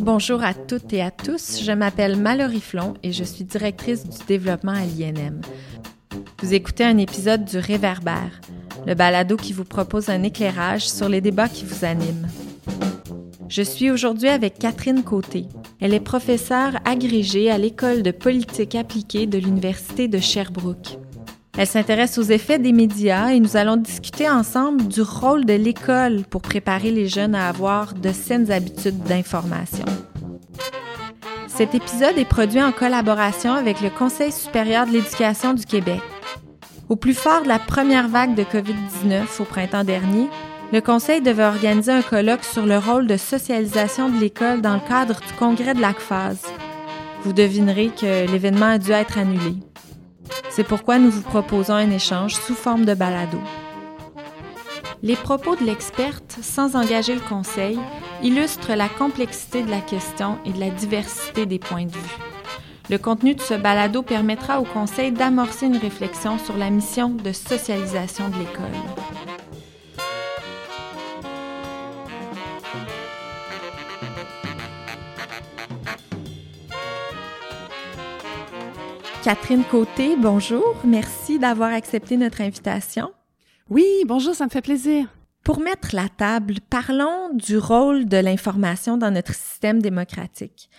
[0.00, 4.16] Bonjour à toutes et à tous, je m'appelle Mallory Flon et je suis directrice du
[4.26, 5.42] développement à l'INM.
[6.42, 8.40] Vous écoutez un épisode du Réverbère,
[8.86, 12.26] le balado qui vous propose un éclairage sur les débats qui vous animent.
[13.50, 15.44] Je suis aujourd'hui avec Catherine Côté.
[15.80, 20.98] Elle est professeure agrégée à l'École de politique appliquée de l'Université de Sherbrooke.
[21.58, 26.22] Elle s'intéresse aux effets des médias et nous allons discuter ensemble du rôle de l'école
[26.30, 29.84] pour préparer les jeunes à avoir de saines habitudes d'information.
[31.48, 36.00] Cet épisode est produit en collaboration avec le Conseil supérieur de l'éducation du Québec.
[36.88, 40.28] Au plus fort de la première vague de COVID-19 au printemps dernier,
[40.72, 44.88] le Conseil devait organiser un colloque sur le rôle de socialisation de l'école dans le
[44.88, 46.36] cadre du congrès de l'ACFAS.
[47.24, 49.56] Vous devinerez que l'événement a dû être annulé.
[50.50, 53.38] C'est pourquoi nous vous proposons un échange sous forme de balado.
[55.02, 57.78] Les propos de l'experte, sans engager le conseil,
[58.22, 62.16] illustrent la complexité de la question et de la diversité des points de vue.
[62.90, 67.32] Le contenu de ce balado permettra au conseil d'amorcer une réflexion sur la mission de
[67.32, 69.09] socialisation de l'école.
[79.22, 80.76] Catherine Côté, bonjour.
[80.82, 83.12] Merci d'avoir accepté notre invitation.
[83.68, 85.08] Oui, bonjour, ça me fait plaisir.
[85.44, 90.70] Pour mettre la table, parlons du rôle de l'information dans notre système démocratique.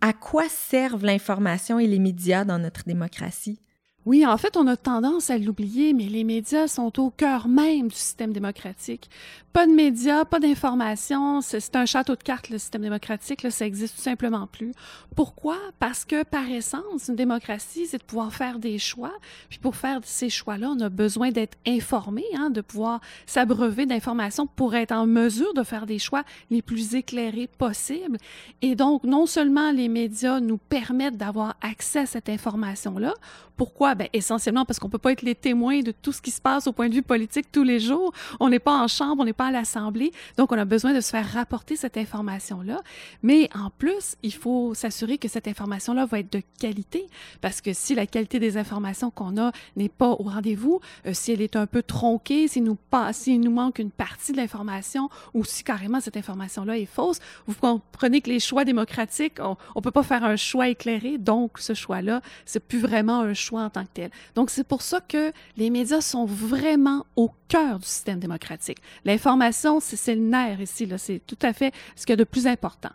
[0.00, 3.60] À quoi servent l'information et les médias dans notre démocratie?
[4.06, 7.88] Oui, en fait, on a tendance à l'oublier, mais les médias sont au cœur même
[7.88, 9.10] du système démocratique.
[9.52, 13.66] Pas de médias, pas d'informations, c'est un château de cartes, le système démocratique, là, ça
[13.66, 14.72] existe tout simplement plus.
[15.16, 15.56] Pourquoi?
[15.80, 19.14] Parce que, par essence, une démocratie, c'est de pouvoir faire des choix.
[19.48, 24.46] Puis pour faire ces choix-là, on a besoin d'être informé, hein, de pouvoir s'abreuver d'informations
[24.46, 28.18] pour être en mesure de faire des choix les plus éclairés possibles.
[28.62, 33.14] Et donc, non seulement les médias nous permettent d'avoir accès à cette information-là,
[33.56, 33.96] pourquoi?
[33.96, 36.68] Ben, essentiellement parce qu'on peut pas être les témoins de tout ce qui se passe
[36.68, 38.12] au point de vue politique tous les jours.
[38.38, 40.12] On n'est pas en chambre, on n'est pas l'Assemblée.
[40.36, 42.82] Donc, on a besoin de se faire rapporter cette information-là.
[43.22, 47.06] Mais en plus, il faut s'assurer que cette information-là va être de qualité
[47.40, 51.32] parce que si la qualité des informations qu'on a n'est pas au rendez-vous, euh, si
[51.32, 52.76] elle est un peu tronquée, s'il nous,
[53.12, 57.54] s'il nous manque une partie de l'information ou si carrément cette information-là est fausse, vous
[57.54, 61.16] comprenez que les choix démocratiques, on, on peut pas faire un choix éclairé.
[61.16, 64.10] Donc, ce choix-là, c'est plus vraiment un choix en tant que tel.
[64.34, 68.78] Donc, c'est pour ça que les médias sont vraiment au cœur du système démocratique.
[69.80, 70.88] C'est le nerf ici.
[70.96, 72.90] C'est tout à fait ce qu'il y a de plus important.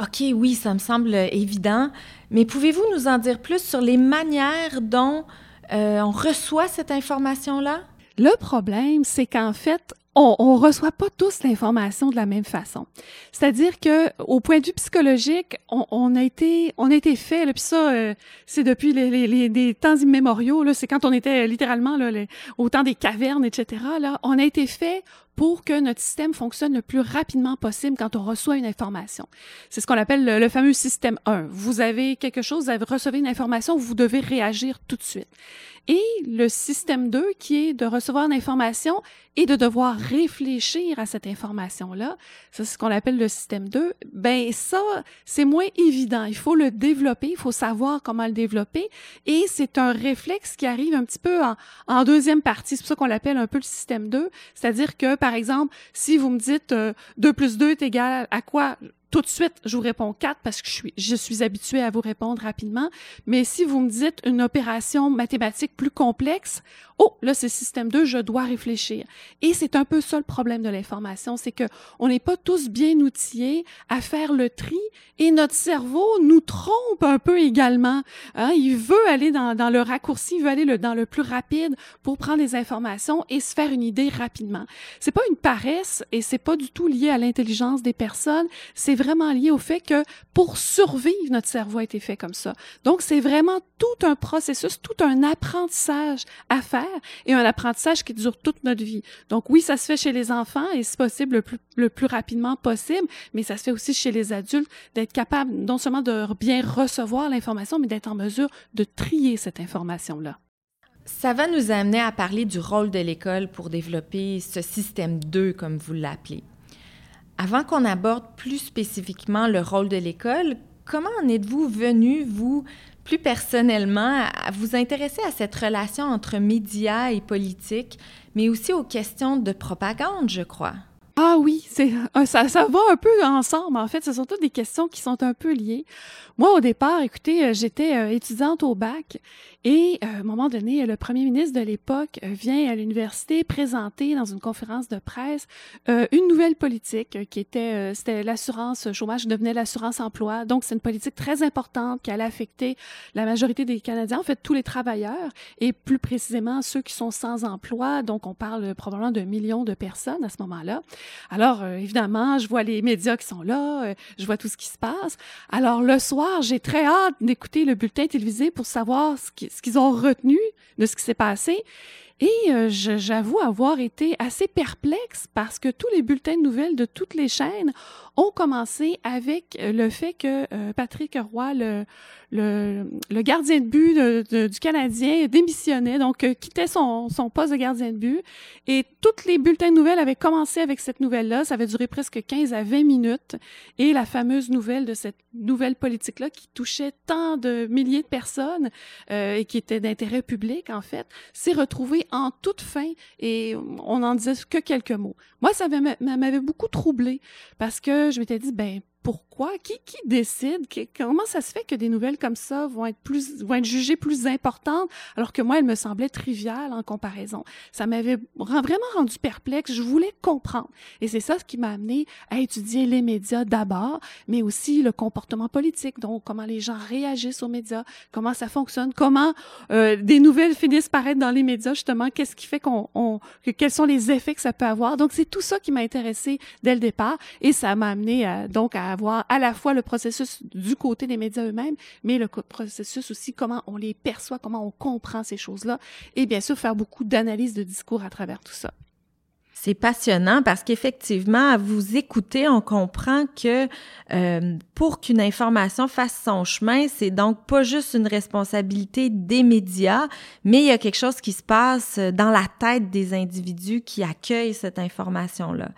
[0.00, 1.90] OK, oui, ça me semble évident.
[2.30, 5.24] Mais pouvez-vous nous en dire plus sur les manières dont
[5.72, 7.80] euh, on reçoit cette information-là?
[8.18, 12.86] Le problème, c'est qu'en fait, on, ne reçoit pas tous l'information de la même façon.
[13.32, 17.52] C'est-à-dire que au point de vue psychologique, on, a été on a été fait, là,
[17.52, 18.14] puis ça euh,
[18.46, 22.10] c'est depuis les, les, les, temps immémoriaux là, c'est quand on était littéralement là,
[22.56, 23.82] au temps des cavernes, etc.
[24.00, 25.04] Là, on a été fait
[25.36, 29.28] pour que notre système fonctionne le plus rapidement possible quand on reçoit une information.
[29.70, 31.46] C'est ce qu'on appelle le, fameux système 1.
[31.50, 35.28] Vous avez quelque chose, vous recevez une information, vous devez réagir tout de suite.
[35.88, 39.02] Et le système 2, qui est de recevoir une information
[39.36, 42.16] et de devoir réfléchir à cette information-là,
[42.50, 44.80] c'est ce qu'on appelle le système 2, ben ça,
[45.24, 46.24] c'est moins évident.
[46.24, 48.88] Il faut le développer, il faut savoir comment le développer,
[49.26, 51.54] et c'est un réflexe qui arrive un petit peu en,
[51.86, 52.76] en deuxième partie.
[52.76, 56.18] C'est pour ça qu'on l'appelle un peu le système 2, c'est-à-dire que par exemple, si
[56.18, 56.94] vous me dites 2
[57.28, 58.76] euh, plus 2 est égal à quoi?
[59.10, 61.90] Tout de suite, je vous réponds 4 parce que je suis, je suis habituée à
[61.90, 62.90] vous répondre rapidement.
[63.26, 66.62] Mais si vous me dites une opération mathématique plus complexe,
[66.98, 69.04] oh, là, c'est système 2, je dois réfléchir.
[69.42, 71.64] Et c'est un peu ça le problème de l'information, c'est que
[71.98, 74.78] on n'est pas tous bien outillés à faire le tri
[75.18, 78.02] et notre cerveau nous trompe un peu également.
[78.34, 78.50] Hein?
[78.56, 81.74] Il veut aller dans, dans, le raccourci, il veut aller le, dans le plus rapide
[82.02, 84.66] pour prendre les informations et se faire une idée rapidement.
[85.00, 88.94] C'est pas une paresse et c'est pas du tout lié à l'intelligence des personnes, c'est
[89.06, 90.02] vraiment lié au fait que
[90.34, 92.54] pour survivre, notre cerveau a été fait comme ça.
[92.84, 96.84] Donc, c'est vraiment tout un processus, tout un apprentissage à faire
[97.24, 99.02] et un apprentissage qui dure toute notre vie.
[99.28, 102.06] Donc, oui, ça se fait chez les enfants et c'est possible le plus, le plus
[102.06, 106.26] rapidement possible, mais ça se fait aussi chez les adultes d'être capable non seulement de
[106.38, 110.38] bien recevoir l'information, mais d'être en mesure de trier cette information-là.
[111.04, 115.52] Ça va nous amener à parler du rôle de l'école pour développer ce système 2,
[115.52, 116.42] comme vous l'appelez.
[117.38, 120.56] Avant qu'on aborde plus spécifiquement le rôle de l'école,
[120.86, 122.64] comment en êtes-vous venu, vous,
[123.04, 127.98] plus personnellement, à vous intéresser à cette relation entre médias et politique,
[128.34, 130.74] mais aussi aux questions de propagande, je crois?
[131.18, 133.78] Ah oui, c'est euh, ça, ça va un peu ensemble.
[133.78, 135.86] En fait, ce sont toutes des questions qui sont un peu liées.
[136.36, 139.18] Moi, au départ, écoutez, euh, j'étais euh, étudiante au bac
[139.68, 144.24] et à un moment donné, le premier ministre de l'époque vient à l'université présenter dans
[144.24, 145.48] une conférence de presse
[145.88, 150.44] une nouvelle politique qui était c'était l'assurance chômage devenait l'assurance emploi.
[150.44, 152.76] Donc c'est une politique très importante qui allait affecter
[153.14, 157.10] la majorité des Canadiens, en fait tous les travailleurs et plus précisément ceux qui sont
[157.10, 158.02] sans emploi.
[158.02, 160.82] Donc on parle probablement de millions de personnes à ce moment-là.
[161.30, 164.56] Alors, euh, évidemment, je vois les médias qui sont là, euh, je vois tout ce
[164.56, 165.16] qui se passe.
[165.50, 169.30] Alors, le soir, j'ai très hâte d'écouter le bulletin télévisé pour savoir ce
[169.60, 170.38] qu'ils ont retenu
[170.78, 171.62] de ce qui s'est passé.
[172.18, 176.86] Et euh, j'avoue avoir été assez perplexe parce que tous les bulletins de nouvelles de
[176.86, 177.72] toutes les chaînes
[178.16, 181.84] ont commencé avec le fait que Patrick Roy, le,
[182.30, 187.56] le, le gardien de but du Canadien démissionnait, donc euh, quittait son, son poste de
[187.56, 188.22] gardien de but.
[188.66, 191.44] Et toutes les bulletins de nouvelles avaient commencé avec cette nouvelle-là.
[191.44, 193.36] Ça avait duré presque 15 à 20 minutes.
[193.78, 198.70] Et la fameuse nouvelle de cette nouvelle politique-là qui touchait tant de milliers de personnes
[199.10, 203.54] euh, et qui était d'intérêt public, en fait, s'est retrouvée en toute fin et
[203.84, 205.16] on n'en disait que quelques mots.
[205.46, 205.68] Moi, ça
[206.00, 207.20] m'avait beaucoup troublé
[207.56, 209.52] parce que je m'étais dit, ben pourquoi?
[209.62, 210.66] Qui, qui décide?
[210.96, 213.94] comment ça se fait que des nouvelles comme ça vont être plus, vont être jugées
[213.94, 217.44] plus importantes, alors que moi, elles me semblaient triviales en comparaison?
[217.70, 219.72] Ça m'avait vraiment rendu perplexe.
[219.72, 220.70] Je voulais comprendre.
[221.00, 224.90] Et c'est ça ce qui m'a amené à étudier les médias d'abord, mais aussi le
[224.90, 226.00] comportement politique.
[226.00, 229.34] Donc, comment les gens réagissent aux médias, comment ça fonctionne, comment
[229.70, 233.20] euh, des nouvelles finissent par être dans les médias, justement, qu'est-ce qui fait qu'on, on,
[233.44, 234.96] que, quels sont les effets que ça peut avoir.
[234.96, 238.48] Donc, c'est tout ça qui m'a intéressé dès le départ et ça m'a amené à,
[238.48, 242.28] donc à avoir à la fois le processus du côté des médias eux-mêmes, mais le
[242.28, 245.78] processus aussi comment on les perçoit, comment on comprend ces choses-là,
[246.14, 248.72] et bien sûr faire beaucoup d'analyse de discours à travers tout ça.
[249.52, 253.68] C'est passionnant parce qu'effectivement, à vous écouter, on comprend que
[254.12, 260.08] euh, pour qu'une information fasse son chemin, c'est donc pas juste une responsabilité des médias,
[260.44, 264.04] mais il y a quelque chose qui se passe dans la tête des individus qui
[264.04, 265.70] accueillent cette information-là.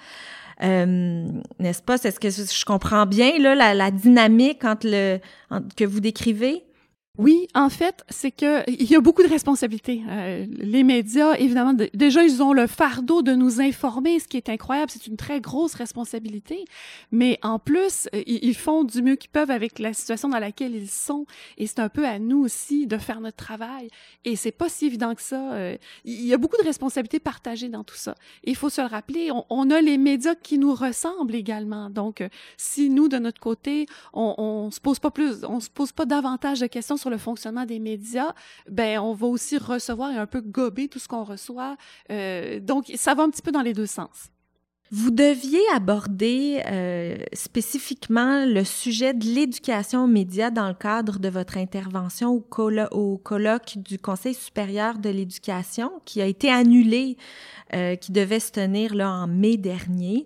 [0.62, 1.26] Euh,
[1.58, 1.96] n'est-ce pas?
[1.96, 5.19] Est-ce que je comprends bien là, la, la dynamique entre le,
[5.76, 6.64] que vous décrivez?
[7.19, 10.03] Oui, en fait, c'est que il y a beaucoup de responsabilités.
[10.09, 14.49] Euh, les médias, évidemment, déjà ils ont le fardeau de nous informer, ce qui est
[14.49, 14.93] incroyable.
[14.93, 16.65] C'est une très grosse responsabilité.
[17.11, 20.76] Mais en plus, euh, ils font du mieux qu'ils peuvent avec la situation dans laquelle
[20.76, 21.26] ils sont.
[21.56, 23.88] Et c'est un peu à nous aussi de faire notre travail.
[24.25, 25.55] Et c'est pas si évident que ça.
[25.55, 28.14] Euh, il y a beaucoup de responsabilités partagées dans tout ça.
[28.44, 29.32] il faut se le rappeler.
[29.32, 31.91] On, on, a les médias qui nous ressemblent également.
[31.91, 32.23] Donc,
[32.56, 36.06] si nous de notre côté, on, on se pose pas plus, on se pose pas
[36.06, 38.32] davantage de questions sur le fonctionnement des médias,
[38.69, 41.76] ben on va aussi recevoir et un peu gober tout ce qu'on reçoit.
[42.10, 44.31] Euh, donc, ça va un petit peu dans les deux sens.
[44.90, 51.28] Vous deviez aborder euh, spécifiquement le sujet de l'éducation aux médias dans le cadre de
[51.28, 57.19] votre intervention au, colloque du Conseil supérieur de l'éducation qui a été annulé,
[57.75, 60.25] euh, qui devait se tenir là en mai dernier.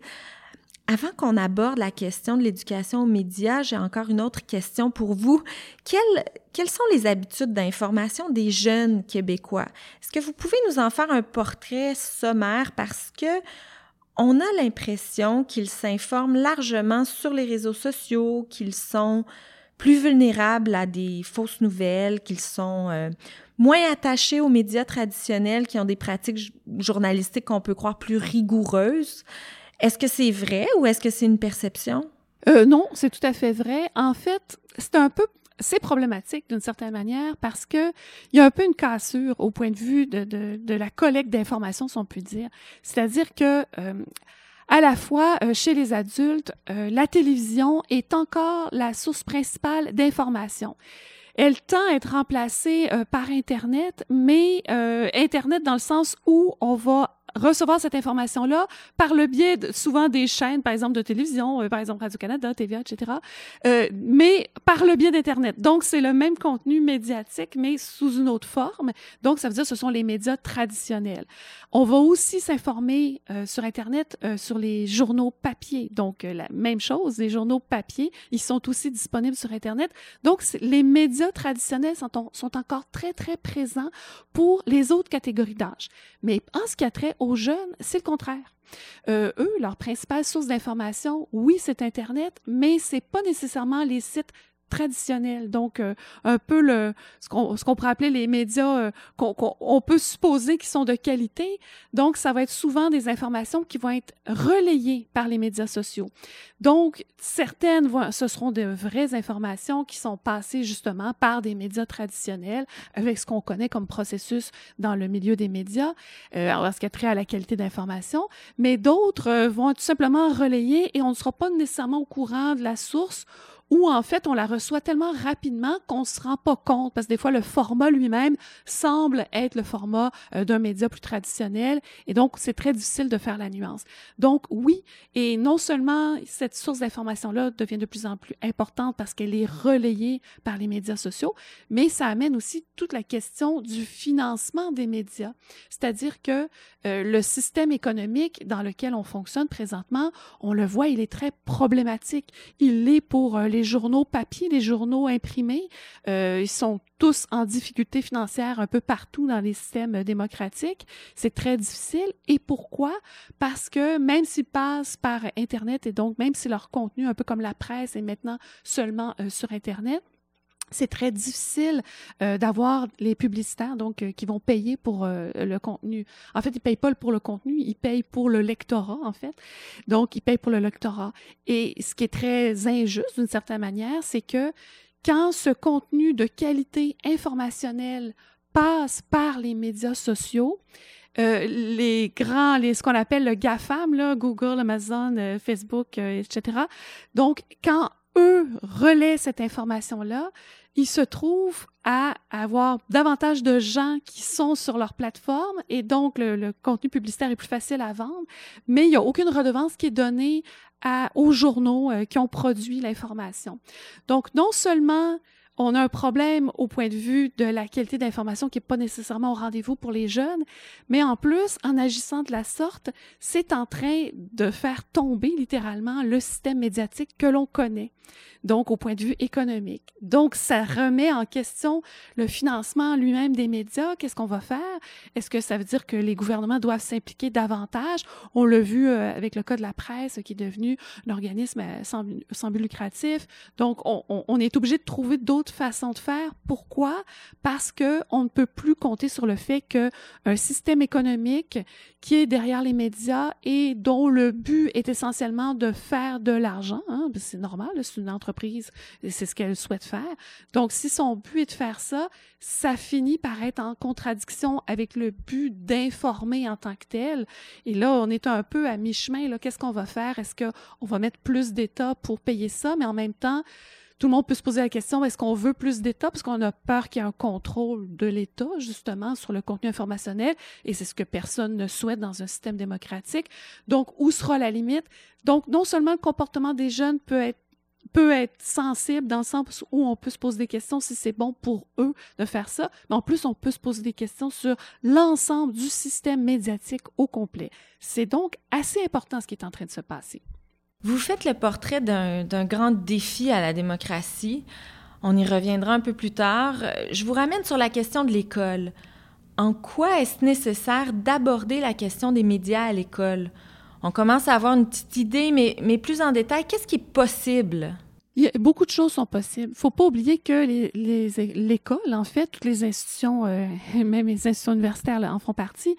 [0.93, 5.15] Avant qu'on aborde la question de l'éducation aux médias, j'ai encore une autre question pour
[5.15, 5.43] vous.
[5.85, 9.69] Quelles, sont les habitudes d'information des jeunes Québécois?
[10.03, 12.73] Est-ce que vous pouvez nous en faire un portrait sommaire?
[12.73, 13.41] Parce que
[14.19, 19.25] on a l'impression qu'ils s'informent largement sur les réseaux sociaux, qu'ils sont
[19.79, 23.09] plus vulnérables à des fausses nouvelles, qu'ils sont euh,
[23.57, 29.25] moins attachés aux médias traditionnels qui ont des pratiques journalistiques qu'on peut croire plus rigoureuses.
[29.83, 32.09] Est-ce que c'est vrai ou est-ce que c'est une perception?
[32.49, 33.91] Euh, non, c'est tout à fait vrai.
[33.95, 35.27] En fait, c'est un peu
[35.63, 37.93] c'est problématique d'une certaine manière parce que
[38.33, 40.91] il y a un peu une cassure au point de vue de, de, de la
[40.91, 42.49] collecte d'informations, si on peut dire.
[42.83, 44.05] C'est-à-dire que euh,
[44.69, 49.93] à la fois euh, chez les adultes, euh, la télévision est encore la source principale
[49.93, 50.77] d'information.
[51.35, 57.22] Elle tend à être remplacée par Internet, mais Internet dans le sens où on va
[57.35, 61.69] recevoir cette information-là par le biais de, souvent des chaînes, par exemple de télévision, euh,
[61.69, 63.13] par exemple Radio-Canada, TVA, etc.,
[63.67, 65.61] euh, mais par le biais d'Internet.
[65.61, 68.93] Donc, c'est le même contenu médiatique, mais sous une autre forme.
[69.23, 71.25] Donc, ça veut dire que ce sont les médias traditionnels.
[71.73, 75.89] On va aussi s'informer euh, sur Internet euh, sur les journaux papier.
[75.93, 79.91] Donc, la même chose, les journaux papier, ils sont aussi disponibles sur Internet.
[80.23, 83.91] Donc, les médias traditionnels sont, sont encore très, très présents
[84.33, 85.89] pour les autres catégories d'âge.
[86.23, 88.55] Mais en ce qui a trait aux jeunes, c'est le contraire.
[89.09, 94.33] Euh, eux, leur principale source d'information, oui, c'est Internet, mais c'est pas nécessairement les sites
[94.73, 95.51] traditionnels.
[95.51, 99.99] Donc, euh, un peu le ce qu'on pourrait appeler les médias euh, qu'on on peut
[99.99, 101.61] supposer qu'ils sont de qualité.
[101.93, 106.09] Donc, ça va être souvent des informations qui vont être relayées par les médias sociaux.
[106.61, 112.67] Donc, certaines ce seront de vraies informations qui sont passées justement par des médias traditionnels
[112.95, 115.93] avec ce qu'on connaît comme processus dans le milieu des médias,
[116.37, 118.29] euh, en ce qui a trait à la qualité d'information.
[118.59, 122.55] Mais d'autres euh, vont tout simplement relayer et on ne sera pas nécessairement au courant
[122.55, 123.27] de la source
[123.73, 127.15] ou en fait on la reçoit tellement rapidement qu'on se rend pas compte parce que
[127.15, 128.37] des fois le format lui-même
[128.67, 133.17] semble être le format euh, d'un média plus traditionnel et donc c'est très difficile de
[133.17, 133.85] faire la nuance.
[134.19, 138.95] Donc oui, et non seulement cette source d'information là devient de plus en plus importante
[138.99, 141.35] parce qu'elle est relayée par les médias sociaux,
[141.71, 145.33] mais ça amène aussi toute la question du financement des médias.
[145.71, 146.47] C'est-à-dire que
[146.85, 151.31] euh, le système économique dans lequel on fonctionne présentement, on le voit, il est très
[151.47, 152.29] problématique.
[152.61, 155.69] Il l'est pour euh, les les journaux papier, les journaux imprimés,
[156.09, 160.85] euh, ils sont tous en difficulté financière un peu partout dans les systèmes démocratiques.
[161.15, 162.13] C'est très difficile.
[162.27, 162.93] Et pourquoi?
[163.39, 167.23] Parce que même s'ils passent par Internet et donc même si leur contenu, un peu
[167.23, 170.03] comme la presse, est maintenant seulement euh, sur Internet,
[170.73, 171.83] c'est très difficile
[172.21, 176.05] euh, d'avoir les publicitaires donc euh, qui vont payer pour euh, le contenu.
[176.35, 179.35] En fait, ils payent pas pour le contenu, ils payent pour le lectorat en fait.
[179.89, 181.13] Donc ils payent pour le lectorat.
[181.47, 184.53] Et ce qui est très injuste d'une certaine manière, c'est que
[185.05, 188.15] quand ce contenu de qualité informationnelle
[188.53, 190.61] passe par les médias sociaux,
[191.17, 196.61] les grands, les, ce qu'on appelle le GAFAM, là, Google, Amazon, Facebook, etc.
[197.15, 200.31] Donc, quand eux relaient cette information-là,
[200.77, 206.19] ils se trouvent à avoir davantage de gens qui sont sur leur plateforme et donc
[206.19, 208.25] le, contenu publicitaire est plus facile à vendre,
[208.67, 210.43] mais il n'y a aucune redevance qui est donnée
[211.15, 213.61] aux journaux euh, qui ont produit l'information.
[214.09, 215.19] Donc non seulement
[215.59, 218.77] on a un problème au point de vue de la qualité d'information qui n'est pas
[218.77, 220.45] nécessairement au rendez-vous pour les jeunes,
[220.89, 222.91] mais en plus, en agissant de la sorte,
[223.21, 227.93] c'est en train de faire tomber littéralement le système médiatique que l'on connaît
[228.45, 229.95] donc au point de vue économique.
[230.01, 231.83] Donc, ça remet en question
[232.17, 233.97] le financement lui-même des médias.
[233.97, 234.59] Qu'est-ce qu'on va faire?
[235.15, 238.01] Est-ce que ça veut dire que les gouvernements doivent s'impliquer davantage?
[238.35, 241.61] On l'a vu euh, avec le cas de la presse qui est devenu un organisme
[241.61, 243.27] euh, sans, but lucratif.
[243.59, 246.33] Donc, on, on est obligé de trouver d'autres façons de faire.
[246.47, 247.03] Pourquoi?
[247.43, 249.91] Parce que on ne peut plus compter sur le fait que
[250.25, 251.59] un système économique
[252.01, 256.83] qui est derrière les médias et dont le but est essentiellement de faire de l'argent,
[256.89, 258.71] hein, c'est normal, c'est une entreprise
[259.09, 260.15] c'est ce qu'elle souhaite faire.
[260.53, 262.09] Donc, si son but est de faire ça,
[262.41, 267.27] ça finit par être en contradiction avec le but d'informer en tant que tel.
[267.67, 269.39] Et là, on est un peu à mi-chemin.
[269.39, 270.19] Qu'est-ce qu'on va faire?
[270.19, 272.77] Est-ce qu'on va mettre plus d'État pour payer ça?
[272.77, 273.43] Mais en même temps,
[273.99, 276.11] tout le monde peut se poser la question, est-ce qu'on veut plus d'État?
[276.11, 279.69] Parce qu'on a peur qu'il y ait un contrôle de l'État, justement, sur le contenu
[279.69, 280.35] informationnel,
[280.65, 283.27] et c'est ce que personne ne souhaite dans un système démocratique.
[283.69, 284.85] Donc, où sera la limite?
[285.25, 289.97] Donc, non seulement le comportement des jeunes peut être sensible dans le sens où on
[289.97, 293.03] peut se poser des questions si c'est bon pour eux de faire ça, mais en
[293.03, 297.51] plus on peut se poser des questions sur l'ensemble du système médiatique au complet.
[297.81, 300.23] C'est donc assez important ce qui est en train de se passer.
[300.85, 304.45] Vous faites le portrait d'un grand défi à la démocratie.
[305.03, 306.57] On y reviendra un peu plus tard.
[306.91, 308.73] Je vous ramène sur la question de l'école.
[309.37, 313.31] En quoi est-ce nécessaire d'aborder la question des médias à l'école?
[313.83, 316.79] on commence à avoir une petite idée, mais, mais plus en détail, qu'est-ce qui est
[316.79, 317.77] possible?
[318.15, 319.55] Il beaucoup de choses sont possibles.
[319.55, 323.47] Faut pas oublier que l'école, les, en fait, toutes les institutions, euh,
[323.85, 325.77] même les institutions universitaires en font partie,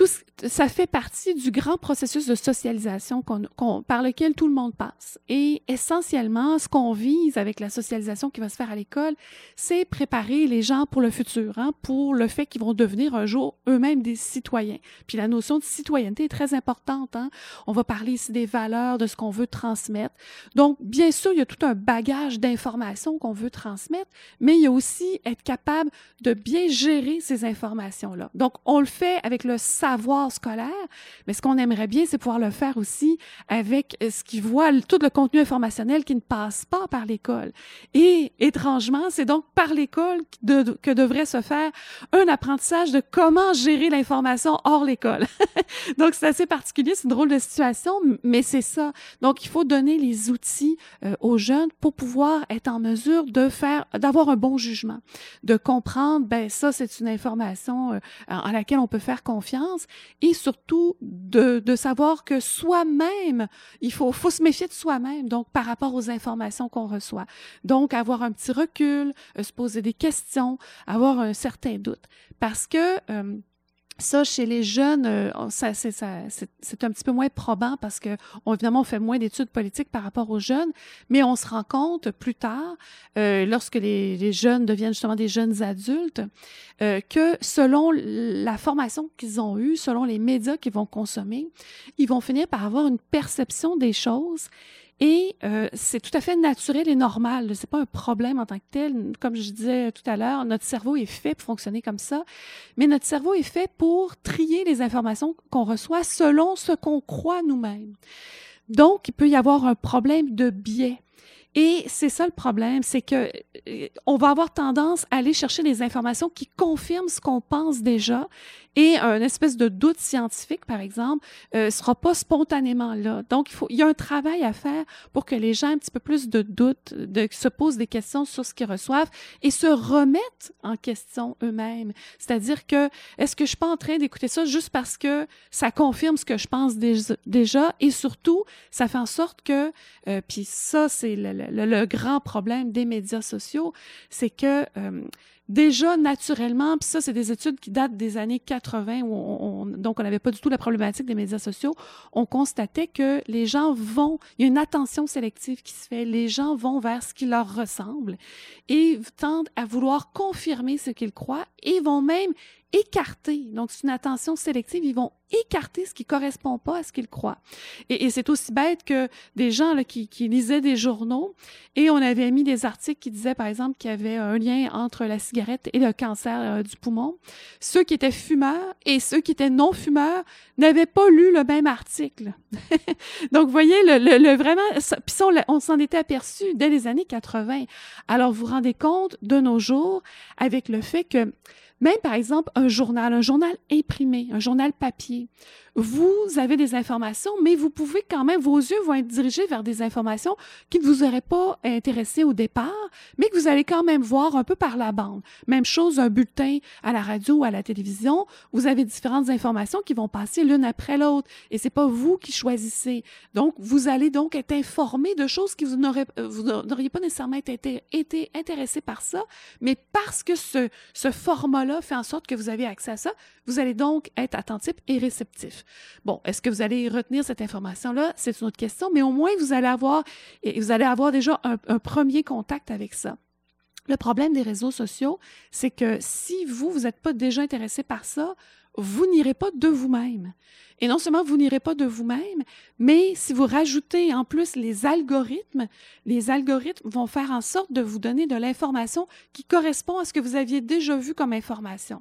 [0.00, 0.06] tout
[0.46, 5.18] ça fait partie du grand processus de socialisation qu'on, par lequel tout le monde passe.
[5.28, 9.14] Et essentiellement, ce qu'on vise avec la socialisation qui va se faire à l'école,
[9.56, 13.26] c'est préparer les gens pour le futur, hein, pour le fait qu'ils vont devenir un
[13.26, 14.78] jour eux-mêmes des citoyens.
[15.06, 17.14] Puis la notion de citoyenneté est très importante.
[17.14, 17.28] Hein.
[17.66, 20.14] On va parler ici des valeurs, de ce qu'on veut transmettre.
[20.54, 24.62] Donc, bien sûr, il y a tout un bagage d'informations qu'on veut transmettre, mais il
[24.62, 25.90] y a aussi être capable
[26.22, 28.30] de bien gérer ces informations-là.
[28.34, 29.89] Donc, on le fait avec le savoir
[30.30, 30.68] scolaire,
[31.26, 33.18] mais ce qu'on aimerait bien, c'est pouvoir le faire aussi
[33.48, 37.52] avec euh, ce qui voit tout le contenu informationnel qui ne passe pas par l'école.
[37.94, 40.20] Et étrangement, c'est donc par l'école
[40.82, 41.70] que devrait se faire
[42.12, 45.26] un apprentissage de comment gérer l'information hors l'école.
[45.98, 47.92] donc c'est assez particulier, c'est une drôle de situation,
[48.22, 48.92] mais c'est ça.
[49.20, 53.48] Donc il faut donner les outils euh, aux jeunes pour pouvoir être en mesure de
[53.48, 54.98] faire, d'avoir un bon jugement,
[55.42, 59.79] de comprendre, ben ça c'est une information euh, à laquelle on peut faire confiance
[60.20, 63.46] et surtout de, de savoir que soi-même,
[63.80, 67.26] il faut, faut se méfier de soi-même, donc par rapport aux informations qu'on reçoit.
[67.64, 72.04] Donc, avoir un petit recul, euh, se poser des questions, avoir un certain doute.
[72.38, 72.98] Parce que...
[73.10, 73.38] Euh,
[74.00, 78.16] ça, chez les jeunes, euh, ça, c'est, un petit peu moins probant parce que,
[78.46, 80.70] évidemment, on fait moins d'études politiques par rapport aux jeunes,
[81.08, 82.76] mais on se rend compte plus tard,
[83.18, 86.22] euh, lorsque les, les, jeunes deviennent justement des jeunes adultes,
[86.82, 91.48] euh, que selon la formation qu'ils ont eue, selon les médias qu'ils vont consommer,
[91.98, 94.48] ils vont finir par avoir une perception des choses
[95.00, 97.56] et euh, c'est tout à fait naturel et normal.
[97.56, 99.12] C'est pas un problème en tant que tel.
[99.18, 102.22] Comme je disais tout à l'heure, notre cerveau est fait pour fonctionner comme ça.
[102.76, 107.42] Mais notre cerveau est fait pour trier les informations qu'on reçoit selon ce qu'on croit
[107.42, 107.94] nous-mêmes.
[108.68, 110.98] Donc, il peut y avoir un problème de biais.
[111.54, 113.28] Et c'est ça le problème, c'est que
[113.68, 117.80] euh, on va avoir tendance à aller chercher des informations qui confirment ce qu'on pense
[117.80, 118.28] déjà
[118.76, 123.22] et un espèce de doute scientifique, par exemple, euh, sera pas spontanément là.
[123.28, 125.74] Donc, il faut, il y a un travail à faire pour que les gens aient
[125.74, 129.10] un petit peu plus de doute, de se posent des questions sur ce qu'ils reçoivent
[129.42, 131.92] et se remettent en question eux-mêmes.
[132.18, 135.70] C'est-à-dire que, est-ce que je suis pas en train d'écouter ça juste parce que ça
[135.70, 139.72] confirme ce que je pense déjà et surtout, ça fait en sorte que,
[140.08, 143.72] euh, puis ça, c'est le, le, le, grand problème des médias sociaux,
[144.10, 145.02] c'est que euh,
[145.50, 149.98] déjà naturellement, puis ça, c'est des études qui datent des années 80, où on, donc
[149.98, 151.74] on n'avait pas du tout la problématique des médias sociaux,
[152.12, 156.04] on constatait que les gens vont, il y a une attention sélective qui se fait,
[156.04, 158.16] les gens vont vers ce qui leur ressemble
[158.68, 162.32] et tendent à vouloir confirmer ce qu'ils croient et vont même
[162.72, 166.92] écarter, donc c'est une attention sélective, ils vont écarter ce qui correspond pas à ce
[166.92, 167.38] qu'ils croient.
[167.88, 171.34] Et, et c'est aussi bête que des gens là, qui, qui, lisaient des journaux
[171.76, 174.68] et on avait mis des articles qui disaient, par exemple, qu'il y avait un lien
[174.72, 177.16] entre la cigarette et le cancer euh, du poumon.
[177.60, 180.24] Ceux qui étaient fumeurs et ceux qui étaient non-fumeurs
[180.58, 182.32] n'avaient pas lu le même article.
[183.32, 184.62] donc, vous voyez, le, le, le vraiment,
[185.06, 187.64] puis on, on s'en était aperçu dès les années 80.
[188.08, 190.02] Alors, vous vous rendez compte de nos jours
[190.38, 191.32] avec le fait que
[191.80, 195.28] même par exemple un journal, un journal imprimé, un journal papier,
[195.74, 199.62] vous avez des informations, mais vous pouvez quand même, vos yeux vont être dirigés vers
[199.62, 200.36] des informations
[200.68, 204.36] qui ne vous auraient pas intéressé au départ, mais que vous allez quand même voir
[204.36, 205.22] un peu par la bande.
[205.46, 209.80] Même chose, un bulletin à la radio ou à la télévision, vous avez différentes informations
[209.84, 213.04] qui vont passer l'une après l'autre, et c'est pas vous qui choisissez.
[213.34, 216.04] Donc, vous allez donc être informé de choses qui vous n'auriez
[216.90, 219.22] pas nécessairement été, été intéressé par ça,
[219.60, 223.12] mais parce que ce format-là fait en sorte que vous avez accès à ça,
[223.46, 225.59] vous allez donc être attentif et réceptif.
[226.04, 228.12] Bon, est-ce que vous allez retenir cette information-là?
[228.16, 230.04] C'est une autre question, mais au moins vous allez avoir,
[231.12, 233.16] déjà un, un premier contact avec ça.
[233.88, 235.18] Le problème des réseaux sociaux,
[235.50, 238.34] c'est que si vous, vous n'êtes pas déjà intéressé par ça,
[238.76, 240.32] vous n'irez pas de vous-même.
[240.82, 242.42] Et non seulement vous n'irez pas de vous-même,
[242.78, 245.66] mais si vous rajoutez en plus les algorithmes,
[246.06, 250.14] les algorithmes vont faire en sorte de vous donner de l'information qui correspond à ce
[250.14, 252.00] que vous aviez déjà vu comme information.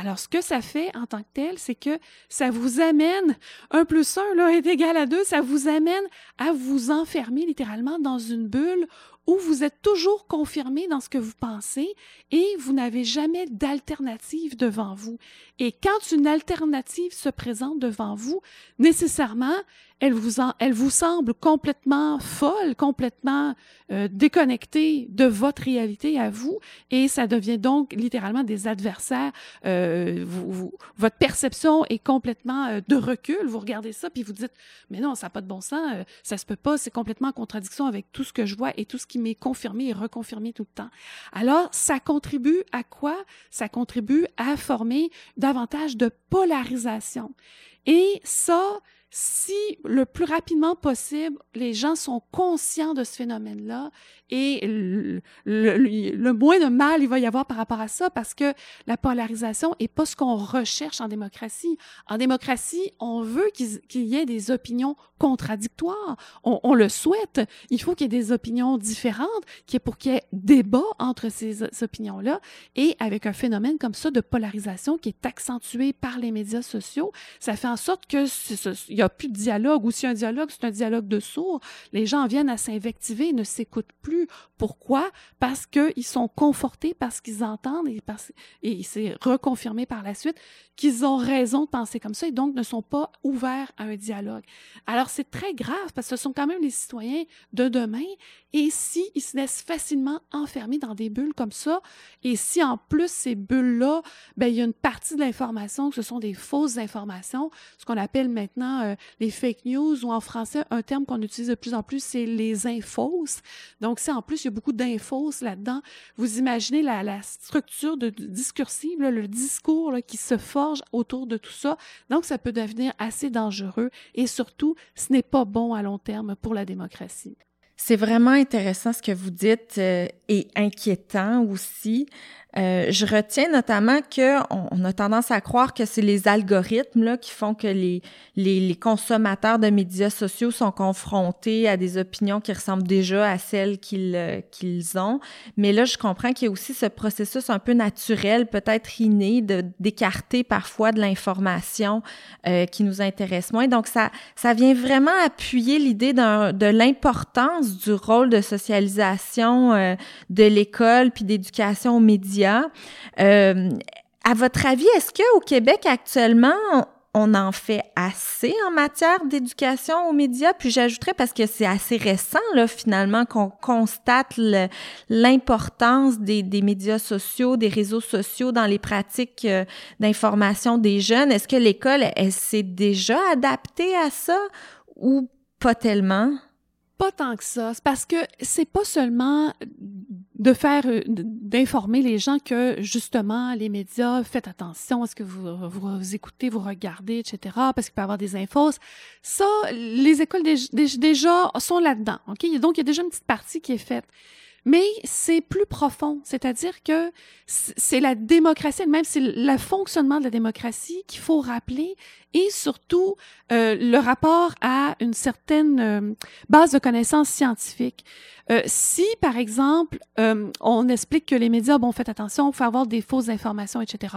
[0.00, 3.36] Alors, ce que ça fait en tant que tel, c'est que ça vous amène,
[3.72, 6.04] un plus un là, est égal à deux, ça vous amène
[6.38, 8.86] à vous enfermer littéralement dans une bulle
[9.26, 11.94] où vous êtes toujours confirmé dans ce que vous pensez
[12.30, 15.18] et vous n'avez jamais d'alternative devant vous.
[15.58, 18.40] Et quand une alternative se présente devant vous,
[18.78, 19.56] nécessairement,
[20.00, 23.54] elle vous, en, elle vous semble complètement folle, complètement
[23.90, 26.58] euh, déconnectée de votre réalité à vous,
[26.90, 29.32] et ça devient donc littéralement des adversaires.
[29.64, 33.46] Euh, vous, vous, votre perception est complètement euh, de recul.
[33.46, 34.52] Vous regardez ça, puis vous dites,
[34.90, 37.28] mais non, ça n'a pas de bon sens, euh, ça se peut pas, c'est complètement
[37.28, 39.92] en contradiction avec tout ce que je vois et tout ce qui m'est confirmé et
[39.92, 40.90] reconfirmé tout le temps.
[41.32, 43.16] Alors, ça contribue à quoi?
[43.50, 47.32] Ça contribue à former davantage de polarisation.
[47.86, 48.80] Et ça,
[49.10, 53.90] si le plus rapidement possible, les gens sont conscients de ce phénomène-là
[54.30, 54.60] et
[55.44, 58.52] le, moins de mal il va y avoir par rapport à ça parce que
[58.86, 61.78] la polarisation est pas ce qu'on recherche en démocratie.
[62.06, 66.16] En démocratie, on veut qu'il y ait des opinions contradictoires.
[66.44, 67.40] On, le souhaite.
[67.70, 69.28] Il faut qu'il y ait des opinions différentes
[69.66, 72.40] qui pour qu'il y ait débat entre ces, opinions-là.
[72.76, 77.12] Et avec un phénomène comme ça de polarisation qui est accentué par les médias sociaux,
[77.40, 78.26] ça fait en sorte que
[78.88, 81.60] il y a plus de dialogue ou si un dialogue, c'est un dialogue de sourds.
[81.92, 84.17] Les gens viennent à s'invectiver, ne s'écoutent plus
[84.56, 85.10] Pourquoi?
[85.38, 90.36] Parce qu'ils sont confortés, parce qu'ils entendent et, parce, et c'est reconfirmé par la suite
[90.78, 93.96] qu'ils ont raison de penser comme ça et donc ne sont pas ouverts à un
[93.96, 94.44] dialogue.
[94.86, 98.04] Alors c'est très grave parce que ce sont quand même les citoyens de demain
[98.52, 101.82] et si se laissent facilement enfermer dans des bulles comme ça
[102.22, 104.02] et si en plus ces bulles-là,
[104.36, 107.84] ben il y a une partie de l'information que ce sont des fausses informations, ce
[107.84, 111.56] qu'on appelle maintenant euh, les fake news ou en français un terme qu'on utilise de
[111.56, 113.24] plus en plus c'est les infos.
[113.80, 115.82] Donc en plus il y a beaucoup d'infos là-dedans,
[116.16, 121.76] vous imaginez la, structure de, discursive, le discours qui se forme autour de tout ça.
[122.10, 126.36] Donc, ça peut devenir assez dangereux et surtout, ce n'est pas bon à long terme
[126.36, 127.36] pour la démocratie.
[127.80, 132.06] C'est vraiment intéressant ce que vous dites euh, et inquiétant aussi.
[132.56, 137.16] Euh, je retiens notamment que on, a tendance à croire que c'est les algorithmes là,
[137.18, 138.00] qui font que les,
[138.36, 143.36] les, les, consommateurs de médias sociaux sont confrontés à des opinions qui ressemblent déjà à
[143.36, 145.20] celles qu'ils euh, qu'ils ont.
[145.58, 149.42] Mais là, je comprends qu'il y a aussi ce processus un peu naturel, peut-être inné,
[149.42, 152.02] de d'écarter parfois de l'information
[152.46, 153.68] euh, qui nous intéresse moins.
[153.68, 159.96] Donc ça ça vient vraiment appuyer l'idée de l'importance du rôle de socialisation euh,
[160.30, 162.38] de l'école puis d'éducation aux médias
[163.20, 163.70] euh,
[164.24, 166.52] à votre avis, est-ce qu'au Québec actuellement,
[167.14, 170.52] on en fait assez en matière d'éducation aux médias?
[170.52, 174.38] Puis j'ajouterais, parce que c'est assez récent, finalement, qu'on constate
[175.08, 179.64] l'importance des, médias sociaux, des réseaux sociaux dans les pratiques euh,
[180.00, 181.32] d'information des jeunes.
[181.32, 184.38] Est-ce que l'école, elle s'est déjà adaptée à ça
[184.96, 186.34] ou pas tellement?
[186.98, 187.72] Pas tant que ça.
[187.74, 189.52] C'est parce que c'est pas seulement
[190.38, 195.22] de faire, euh, d'informer les gens que justement les médias, faites attention à ce que
[195.22, 197.54] vous, vous, écoutez, vous regardez, etc.
[197.74, 198.70] Parce qu'il peut y avoir des infos.
[199.22, 202.18] Ça, les écoles déjà sont là-dedans.
[202.28, 204.04] Ok, donc il y a déjà une petite partie qui est faite.
[204.64, 207.10] Mais c'est plus profond, c'est-à-dire que
[207.46, 211.96] c'est la démocratie elle-même, c'est le fonctionnement de la démocratie qu'il faut rappeler
[212.34, 213.16] et surtout
[213.52, 216.14] euh, le rapport à une certaine euh,
[216.48, 218.04] base de connaissances scientifiques.
[218.50, 219.98] Euh, si, par exemple,
[220.60, 224.16] on explique que les médias, bon, faites attention, il faut avoir des fausses informations, etc.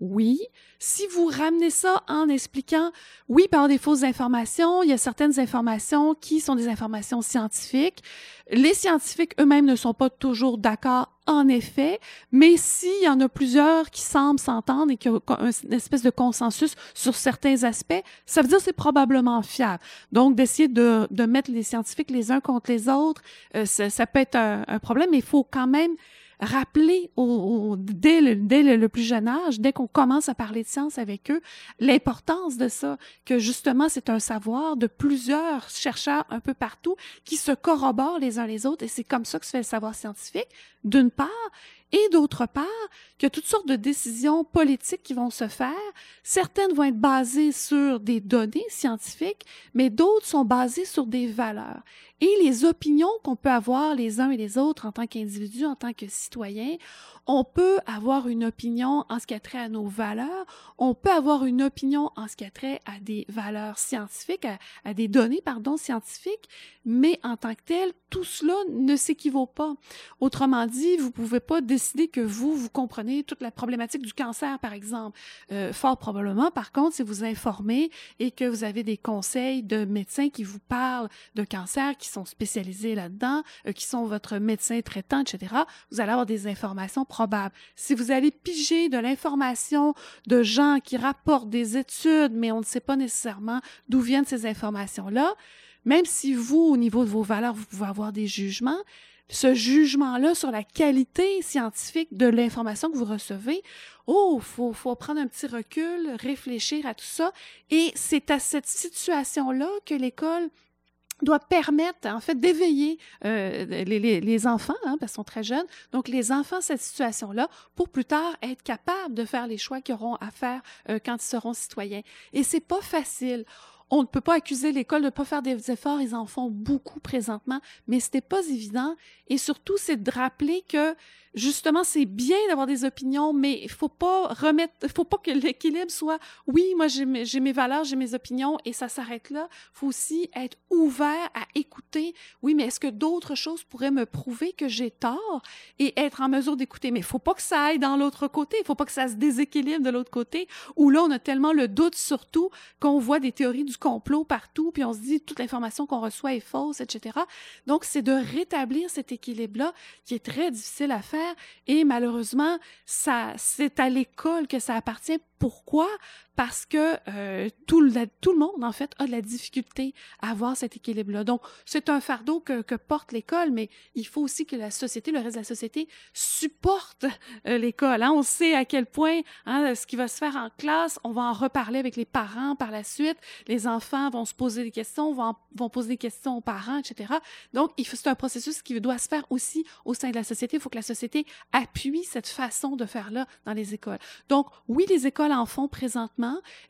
[0.00, 0.40] Oui.
[0.78, 2.92] Si vous ramenez ça en expliquant,
[3.30, 8.02] oui, par des fausses informations, il y a certaines informations qui sont des informations scientifiques.
[8.50, 11.98] Les scientifiques eux-mêmes ne sont pas toujours d'accord, en effet,
[12.30, 16.10] mais s'il y en a plusieurs qui semblent s'entendre et qui ont une espèce de
[16.10, 19.82] consensus sur certains aspects, ça veut dire que c'est probablement fiable.
[20.12, 23.22] Donc, d'essayer de, de mettre les scientifiques les uns contre les autres,
[23.56, 25.96] euh, ça, peut être un, un problème, mais il faut quand même
[26.40, 30.68] rappeler au, dès, le, dès le, plus jeune âge, dès qu'on commence à parler de
[30.68, 31.40] science avec eux,
[31.80, 37.36] l'importance de ça, que justement c'est un savoir de plusieurs chercheurs un peu partout qui
[37.36, 39.94] se corroborent les uns les autres et c'est comme ça que se fait le savoir
[39.94, 40.48] scientifique,
[40.84, 41.50] d'une part,
[41.92, 42.64] et d'autre part,
[43.16, 45.72] qu'il y a toutes sortes de décisions politiques qui vont se faire.
[46.24, 51.82] Certaines vont être basées sur des données scientifiques, mais d'autres sont basées sur des valeurs.
[52.22, 55.76] Et les opinions qu'on peut avoir les uns et les autres en tant qu'individus, en
[55.76, 56.76] tant que citoyens,
[57.26, 60.46] on peut avoir une opinion en ce qui a trait à nos valeurs,
[60.78, 64.46] on peut avoir une opinion en ce qui a trait à des valeurs scientifiques,
[64.84, 66.48] à, des données, pardon, scientifiques,
[66.84, 69.74] mais en tant que tel, tout cela ne s'équivaut pas.
[70.20, 74.58] Autrement dit, vous pouvez pas décider que vous, vous comprenez toute la problématique du cancer,
[74.60, 75.18] par exemple.
[75.50, 79.84] Euh, fort probablement, par contre, si vous informez et que vous avez des conseils de
[79.84, 85.20] médecins qui vous parlent de cancer, sont spécialisés là-dedans, euh, qui sont votre médecin traitant,
[85.20, 85.54] etc.,
[85.90, 87.54] vous allez avoir des informations probable.
[87.74, 89.94] Si vous allez piger de l'information
[90.26, 94.46] de gens qui rapportent des études, mais on ne sait pas nécessairement d'où viennent ces
[94.46, 95.34] informations-là,
[95.84, 98.78] même si vous, au niveau de vos valeurs, vous pouvez avoir des jugements,
[99.28, 103.62] ce jugement-là sur la qualité scientifique de l'information que vous recevez,
[104.06, 107.32] oh, faut prendre un petit recul, réfléchir à tout ça.
[107.70, 110.48] Et c'est à cette situation-là que l'école
[111.22, 115.66] doit permettre en fait d'éveiller euh, les, enfants hein, parce qu'ils sont très jeunes.
[115.92, 119.80] Donc les enfants cette situation là pour plus tard être capables de faire les choix
[119.80, 122.02] qu'ils auront à faire euh, quand ils seront citoyens.
[122.32, 123.44] Et c'est pas facile
[123.90, 126.50] on ne peut pas accuser l'école de ne pas faire des efforts, ils en font
[126.50, 128.96] beaucoup présentement, mais ce n'est pas évident.
[129.28, 130.94] Et surtout, c'est de rappeler que
[131.36, 135.30] justement, c'est bien d'avoir des opinions, mais il faut pas remettre, il faut pas que
[135.30, 139.48] l'équilibre soit, oui, moi j'ai mes, mes, valeurs, j'ai mes opinions et ça s'arrête là.
[139.72, 144.52] faut aussi être ouvert à écouter, oui, mais est-ce que d'autres choses pourraient me prouver
[144.52, 145.42] que j'ai tort
[145.78, 146.90] et être en mesure d'écouter?
[146.90, 149.06] Mais il faut pas que ça aille dans l'autre côté, il faut pas que ça
[149.06, 152.48] se déséquilibre de l'autre côté, où là, on a tellement le doute surtout
[152.80, 156.34] qu'on voit des théories du complot partout, puis on se dit toute l'information qu'on reçoit
[156.34, 157.18] est fausse, etc.
[157.66, 159.72] Donc, c'est de rétablir cet équilibre-là
[160.04, 161.34] qui est très difficile à faire
[161.66, 165.18] et malheureusement, ça, c'est à l'école que ça appartient.
[165.38, 165.88] Pourquoi?
[166.36, 170.30] parce que euh, tout, le, tout le monde, en fait, a de la difficulté à
[170.30, 171.24] avoir cet équilibre-là.
[171.24, 175.10] Donc, c'est un fardeau que, que porte l'école, mais il faut aussi que la société,
[175.10, 177.06] le reste de la société, supporte
[177.46, 178.02] euh, l'école.
[178.02, 178.12] Hein.
[178.12, 181.22] On sait à quel point hein, ce qui va se faire en classe, on va
[181.22, 183.16] en reparler avec les parents par la suite.
[183.48, 187.14] Les enfants vont se poser des questions, vont, vont poser des questions aux parents, etc.
[187.52, 190.56] Donc, c'est un processus qui doit se faire aussi au sein de la société.
[190.56, 193.98] Il faut que la société appuie cette façon de faire-là dans les écoles.
[194.28, 196.06] Donc, oui, les écoles en font présentement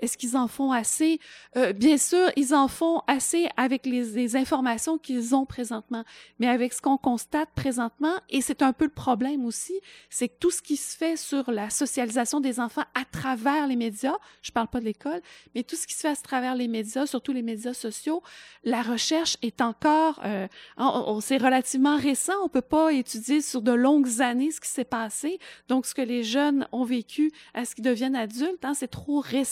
[0.01, 1.21] est-ce qu'ils en font assez?
[1.57, 6.05] Euh, bien sûr, ils en font assez avec les, informations qu'ils ont présentement,
[6.39, 9.75] mais avec ce qu'on constate présentement, et c'est un peu le problème aussi,
[10.11, 13.77] c'est que tout ce qui se fait sur la socialisation des enfants à travers les
[13.77, 15.21] médias, je parle pas de l'école,
[15.55, 18.23] mais tout ce qui se fait à travers les médias, surtout les médias sociaux,
[18.65, 20.47] la recherche est encore, euh,
[21.21, 25.39] c'est relativement récent, on peut pas étudier sur de longues années ce qui s'est passé,
[25.69, 29.21] donc ce que les jeunes ont vécu à ce qu'ils deviennent adultes, hein, c'est trop
[29.21, 29.47] récent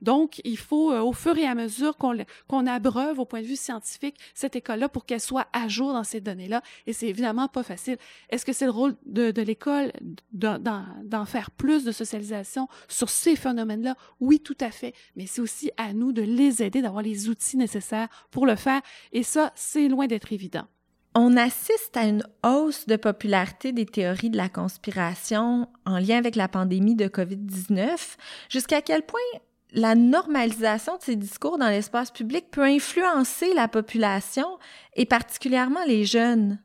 [0.00, 3.56] donc, il faut, euh, au fur et à mesure qu'on abreuve au point de vue
[3.56, 6.62] scientifique cette école-là pour qu'elle soit à jour dans ces données-là.
[6.86, 7.98] Et c'est évidemment pas facile.
[8.30, 9.92] Est-ce que c'est le rôle de, de l'école
[10.32, 13.96] d'en faire plus de socialisation sur ces phénomènes-là?
[14.20, 14.94] Oui, tout à fait.
[15.16, 18.80] Mais c'est aussi à nous de les aider, d'avoir les outils nécessaires pour le faire.
[19.12, 20.66] Et ça, c'est loin d'être évident.
[21.14, 26.36] On assiste à une hausse de popularité des théories de la conspiration en lien avec
[26.36, 28.16] la pandémie de COVID-19.
[28.48, 29.20] Jusqu'à quel point
[29.72, 34.46] la normalisation de ces discours dans l'espace public peut influencer la population
[34.96, 36.58] et particulièrement les jeunes?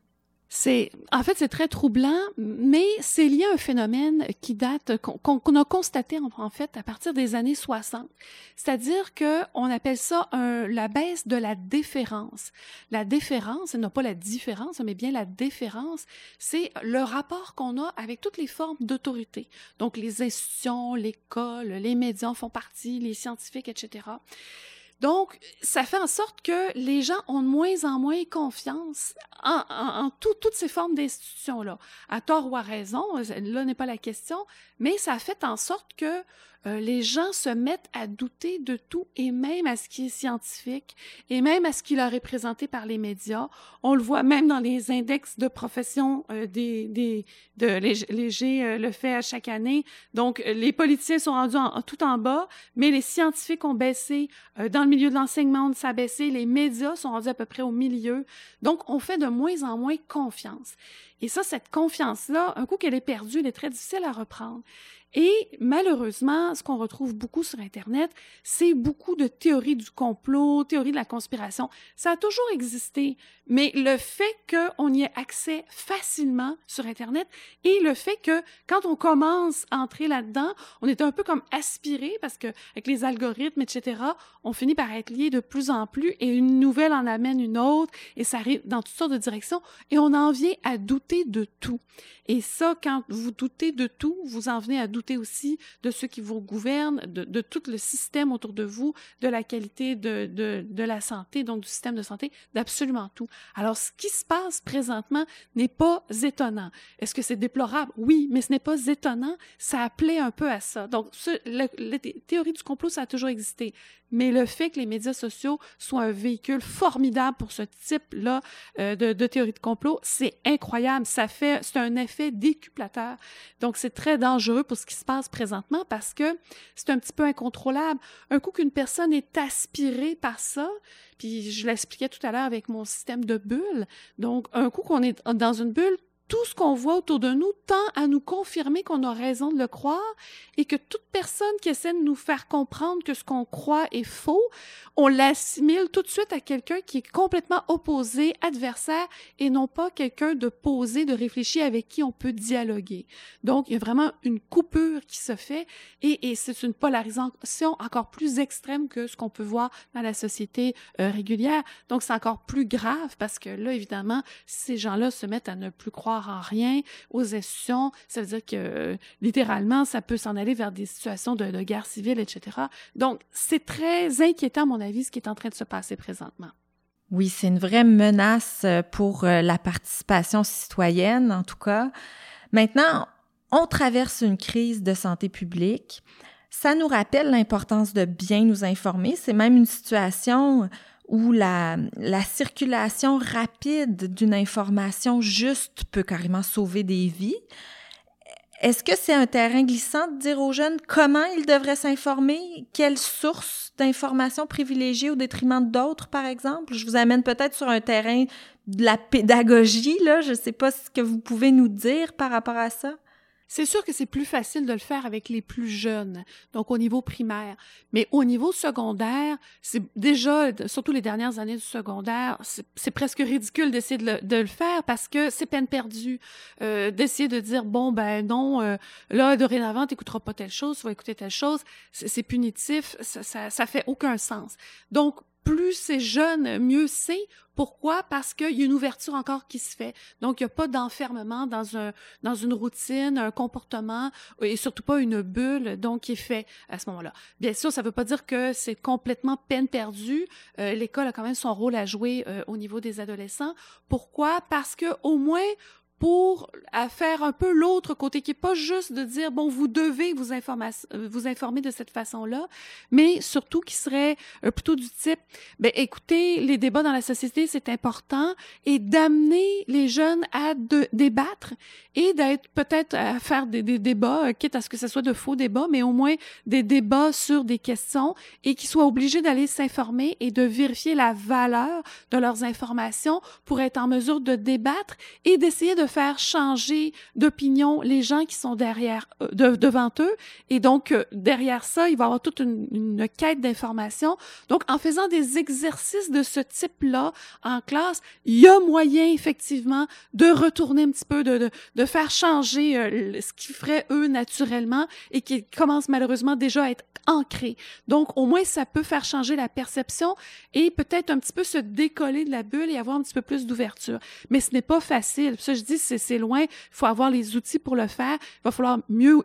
[0.49, 5.55] C'est, en fait, c'est très troublant, mais c'est lié à un phénomène qui date, qu'on
[5.55, 8.09] a constaté en, fait à partir des années 60.
[8.55, 12.51] C'est-à-dire que on appelle ça la baisse de la déférence.
[12.91, 16.05] La déférence, non pas la différence, mais bien la déférence,
[16.39, 19.49] c'est le rapport qu'on a avec toutes les formes d'autorité.
[19.79, 24.05] Donc les institutions, l'école, les médias font partie, les scientifiques, etc.
[24.99, 29.63] Donc, ça fait en sorte que les gens ont de moins en moins confiance en,
[29.69, 31.77] en, toutes ces formes d'institutions-là.
[32.09, 34.45] À tort ou à raison, là n'est pas la question,
[34.79, 36.23] mais ça fait en sorte que
[36.65, 40.09] euh, les gens se mettent à douter de tout et même à ce qui est
[40.09, 40.95] scientifique
[41.29, 43.47] et même à ce qui leur est présenté par les médias.
[43.83, 47.25] On le voit même dans les index de profession euh, des, des
[47.57, 49.85] de Léger euh, le fait à chaque année.
[50.13, 54.29] Donc les politiciens sont rendus tout en bas, mais les scientifiques ont baissé.
[54.71, 56.29] dans le milieu de l'enseignement, ça a baissé.
[56.29, 58.25] Les médias sont rendus à peu près au milieu.
[58.61, 60.75] Donc on fait de moins en moins confiance.
[61.21, 64.63] Et ça, cette confiance-là, un coup qu'elle est perdue, elle est très difficile à reprendre.
[65.13, 68.11] Et malheureusement, ce qu'on retrouve beaucoup sur Internet,
[68.43, 71.69] c'est beaucoup de théories du complot, théories de la conspiration.
[71.95, 77.27] Ça a toujours existé, mais le fait qu'on y ait accès facilement sur Internet
[77.63, 81.41] et le fait que quand on commence à entrer là-dedans, on est un peu comme
[81.51, 84.01] aspiré parce que avec les algorithmes, etc.,
[84.43, 87.57] on finit par être lié de plus en plus et une nouvelle en amène une
[87.57, 91.06] autre et ça arrive dans toutes sortes de directions et on en vient à douter
[91.25, 91.79] de tout.
[92.27, 96.07] Et ça, quand vous doutez de tout, vous en venez à douter aussi de ceux
[96.07, 100.65] qui vous gouvernent, de, tout le système autour de vous, de la qualité de, de,
[100.69, 103.27] de la santé, donc du système de santé, d'absolument tout.
[103.55, 106.71] Alors, ce qui se passe présentement n'est pas étonnant.
[106.99, 107.91] Est-ce que c'est déplorable?
[107.97, 109.37] Oui, mais ce n'est pas étonnant.
[109.57, 110.87] Ça appelait un peu à ça.
[110.87, 111.67] Donc, ce, la
[112.27, 113.73] théorie du complot, ça a toujours existé
[114.11, 118.41] mais le fait que les médias sociaux soient un véhicule formidable pour ce type-là
[118.79, 120.96] euh, de, de, théorie de complot, c'est incroyable.
[121.05, 123.17] Ça fait, c'est un effet décuplateur.
[123.59, 126.37] Donc, c'est très dangereux pour ce qui se passe présentement parce que
[126.75, 127.99] c'est un petit peu incontrôlable.
[128.29, 130.69] Un coup qu'une personne est aspirée par ça,
[131.17, 133.85] puis je l'expliquais tout à l'heure avec mon système de bulles.
[134.17, 137.51] Donc, un coup qu'on est dans une bulle, tout ce qu'on voit autour de nous
[137.65, 140.15] tend à nous confirmer qu'on a raison de le croire
[140.57, 144.03] et que toute personne qui essaie de nous faire comprendre que ce qu'on croit est
[144.03, 144.43] faux,
[144.97, 149.07] on l'assimile tout de suite à quelqu'un qui est complètement opposé, adversaire
[149.39, 153.05] et non pas quelqu'un de posé, de réfléchi avec qui on peut dialoguer.
[153.43, 155.67] Donc, il y a vraiment une coupure qui se fait
[156.01, 160.13] et, et c'est une polarisation encore plus extrême que ce qu'on peut voir dans la
[160.13, 161.63] société euh, régulière.
[161.89, 165.69] Donc, c'est encore plus grave parce que là, évidemment, ces gens-là se mettent à ne
[165.69, 167.91] plus croire en rien aux institutions.
[168.07, 171.85] Ça veut dire que littéralement, ça peut s'en aller vers des situations de, de guerre
[171.85, 172.57] civile, etc.
[172.95, 175.95] Donc, c'est très inquiétant, à mon avis, ce qui est en train de se passer
[175.95, 176.51] présentement.
[177.11, 181.91] Oui, c'est une vraie menace euh, pour euh, la participation citoyenne, en tout cas.
[182.51, 183.07] Maintenant,
[183.51, 186.03] on traverse une crise de santé publique.
[186.49, 189.15] Ça nous rappelle l'importance de bien nous informer.
[189.15, 190.69] C'est même une situation
[191.07, 197.37] où la, la circulation rapide d'une information juste peut carrément sauver des vies.
[198.59, 202.39] Est-ce que c'est un terrain glissant de dire aux jeunes comment ils devraient s'informer,
[202.73, 206.73] quelles sources d'informations privilégiées au détriment d'autres, par exemple?
[206.73, 208.25] Je vous amène peut-être sur un terrain
[208.65, 210.21] de la pédagogie, là.
[210.21, 212.95] Je ne sais pas ce que vous pouvez nous dire par rapport à ça.
[213.47, 216.77] C'est sûr que c'est plus facile de le faire avec les plus jeunes, donc au
[216.77, 217.55] niveau primaire.
[217.93, 222.37] Mais au niveau secondaire, c'est déjà, surtout les dernières années du secondaire,
[222.75, 226.19] c'est presque ridicule d'essayer de, le faire parce que c'est peine perdue.
[226.61, 228.77] Euh, d'essayer de dire, bon, ben non, euh,
[229.09, 233.49] là, dorénavant, t'écouteras pas telle chose, tu vas écouter telle chose, c'est punitif, ça, ça,
[233.49, 234.57] ça fait aucun sens.
[234.91, 235.15] Donc,
[235.47, 237.25] plus c'est jeune, mieux c'est.
[237.55, 238.03] Pourquoi?
[238.03, 239.95] Parce qu'il y a une ouverture encore qui se fait.
[240.21, 244.83] Donc, il n'y a pas d'enfermement dans, un, dans une routine, un comportement, et surtout
[244.83, 247.13] pas une bulle, donc, qui est fait à ce moment-là.
[247.39, 250.27] Bien sûr, ça ne veut pas dire que c'est complètement peine perdue.
[250.59, 253.55] Euh, L'école a quand même son rôle à jouer euh, au niveau des adolescents.
[253.89, 254.41] Pourquoi?
[254.51, 255.41] Parce que au moins,
[255.99, 256.49] pour
[256.89, 260.31] faire un peu l'autre côté, qui est pas juste de dire, bon, vous devez vous,
[260.31, 262.47] informer, vous informer de cette façon-là,
[262.91, 265.19] mais surtout qui serait euh, plutôt du type,
[265.59, 268.33] ben, écoutez, les débats dans la société, c'est important,
[268.65, 270.53] et d'amener les jeunes à
[270.93, 271.53] débattre
[271.95, 275.01] et d'être peut-être à faire des, des, débats, euh, quitte à ce que ce soit
[275.01, 279.21] de faux débats, mais au moins des débats sur des questions et qu'ils soient obligés
[279.21, 281.81] d'aller s'informer et de vérifier la valeur
[282.11, 287.81] de leurs informations pour être en mesure de débattre et d'essayer de faire changer d'opinion
[287.81, 290.15] les gens qui sont derrière, euh, devant eux.
[290.49, 294.17] Et donc, euh, derrière ça, il va y avoir toute une, une quête d'information.
[294.49, 299.87] Donc, en faisant des exercices de ce type-là en classe, il y a moyen, effectivement,
[300.13, 304.07] de retourner un petit peu, de, de, de faire changer euh, ce qu'ils feraient eux
[304.07, 307.55] naturellement et qui commence malheureusement déjà à être ancré.
[307.87, 310.15] Donc, au moins, ça peut faire changer la perception
[310.53, 313.21] et peut-être un petit peu se décoller de la bulle et avoir un petit peu
[313.21, 313.99] plus d'ouverture.
[314.29, 315.35] Mais ce n'est pas facile.
[315.39, 316.41] Ça, je dis, c'est loin.
[316.41, 318.17] Il faut avoir les outils pour le faire.
[318.21, 319.17] Il va falloir mieux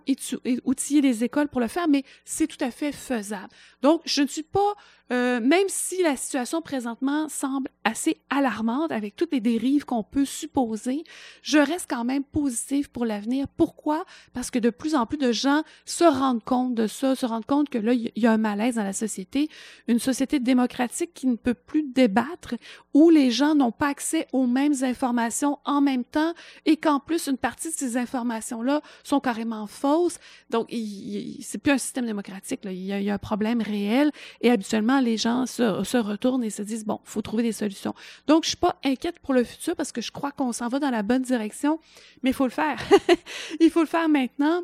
[0.65, 3.49] outiller les écoles pour le faire, mais c'est tout à fait faisable.
[3.83, 4.75] Donc, je ne suis pas
[5.12, 10.25] euh, même si la situation présentement semble assez alarmante avec toutes les dérives qu'on peut
[10.25, 11.05] supposer,
[11.43, 13.47] je reste quand même positive pour l'avenir.
[13.59, 14.07] Pourquoi?
[14.33, 17.45] Parce que de plus en plus de gens se rendent compte de ça, se rendent
[17.45, 19.51] compte que là, il y a un malaise dans la société,
[19.87, 22.55] une société démocratique qui ne peut plus débattre,
[22.95, 26.33] où les gens n'ont pas accès aux mêmes informations en même temps
[26.66, 30.18] et qu'en plus, une partie de ces informations-là sont carrément fausses.
[30.50, 32.61] Donc, c'est plus un système démocratique.
[32.64, 36.62] Il, y a, un problème réel et habituellement, les gens se, se retournent et se
[36.62, 37.94] disent, bon, faut trouver des solutions.
[38.26, 40.78] Donc, je suis pas inquiète pour le futur parce que je crois qu'on s'en va
[40.78, 41.78] dans la bonne direction,
[42.22, 42.78] mais il faut le faire.
[43.61, 44.62] il faut le faire maintenant.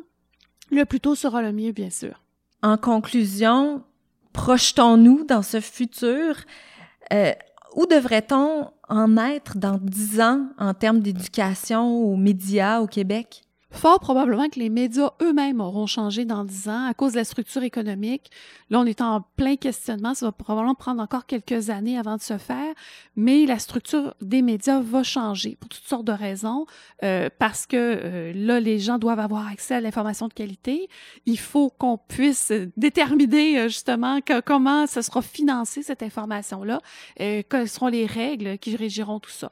[0.71, 2.21] Le plus tôt sera le mieux, bien sûr.
[2.61, 3.83] En conclusion,
[4.33, 6.35] projetons-nous dans ce futur.
[7.11, 7.33] Euh,
[7.75, 13.43] où devrait-on en être dans dix ans en termes d'éducation aux médias au Québec?
[13.71, 17.23] Fort probablement que les médias eux-mêmes auront changé dans dix ans à cause de la
[17.23, 18.31] structure économique.
[18.71, 20.15] Là, on est en plein questionnement.
[20.15, 22.73] Ça va probablement prendre encore quelques années avant de se faire,
[23.15, 26.65] mais la structure des médias va changer pour toutes sortes de raisons.
[27.03, 30.89] Euh, parce que euh, là, les gens doivent avoir accès à l'information de qualité.
[31.27, 36.81] Il faut qu'on puisse déterminer euh, justement comment ça sera financé cette information-là,
[37.21, 39.51] euh, quelles seront les règles qui régiront tout ça.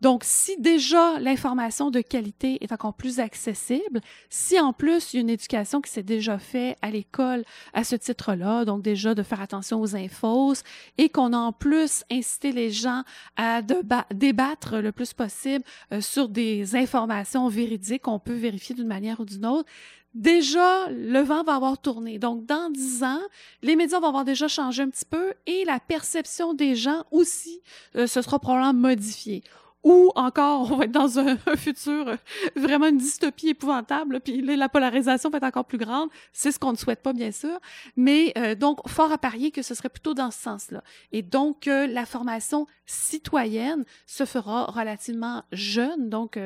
[0.00, 5.18] Donc, si déjà l'information de qualité est encore plus accessible, si en plus il y
[5.18, 9.22] a une éducation qui s'est déjà faite à l'école à ce titre-là, donc déjà de
[9.22, 10.54] faire attention aux infos,
[10.98, 13.02] et qu'on a en plus incité les gens
[13.36, 19.20] à débattre le plus possible euh, sur des informations véridiques qu'on peut vérifier d'une manière
[19.20, 19.68] ou d'une autre,
[20.14, 22.18] déjà, le vent va avoir tourné.
[22.18, 23.20] Donc, dans dix ans,
[23.62, 27.60] les médias vont avoir déjà changé un petit peu et la perception des gens aussi
[27.96, 29.42] euh, se sera probablement modifiée
[29.84, 32.16] ou encore on va être dans un, futur euh,
[32.56, 36.08] vraiment une dystopie épouvantable, puis la polarisation va être encore plus grande.
[36.32, 37.58] C'est ce qu'on ne souhaite pas, bien sûr.
[37.96, 40.82] Mais euh, donc, fort à parier que ce serait plutôt dans ce sens-là.
[41.10, 46.38] Et donc, euh, la formation citoyenne se fera relativement jeune, donc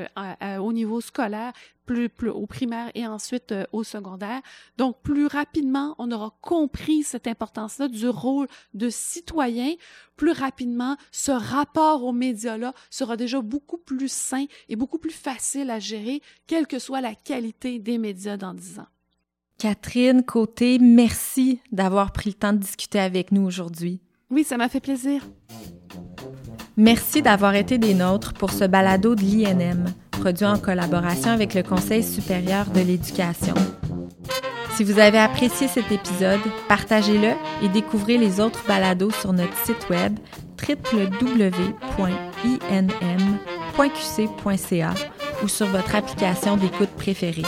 [0.61, 1.53] au niveau scolaire,
[1.87, 4.40] plus, plus au primaire et ensuite euh, au secondaire.
[4.77, 9.75] Donc, plus rapidement, on aura compris cette importance-là du rôle de citoyen.
[10.16, 15.70] Plus rapidement, ce rapport aux médias-là sera déjà beaucoup plus sain et beaucoup plus facile
[15.70, 18.87] à gérer, quelle que soit la qualité des médias dans dix ans.
[19.59, 24.01] Catherine Côté, merci d'avoir pris le temps de discuter avec nous aujourd'hui.
[24.31, 25.22] Oui, ça m'a fait plaisir.
[26.77, 29.87] Merci d'avoir été des nôtres pour ce balado de l'INM,
[30.20, 33.55] produit en collaboration avec le Conseil supérieur de l'éducation.
[34.76, 37.31] Si vous avez apprécié cet épisode, partagez-le
[37.64, 40.19] et découvrez les autres balados sur notre site web
[40.69, 41.54] www.inm.qc.ca
[45.42, 47.42] ou sur votre application d'écoute préférée.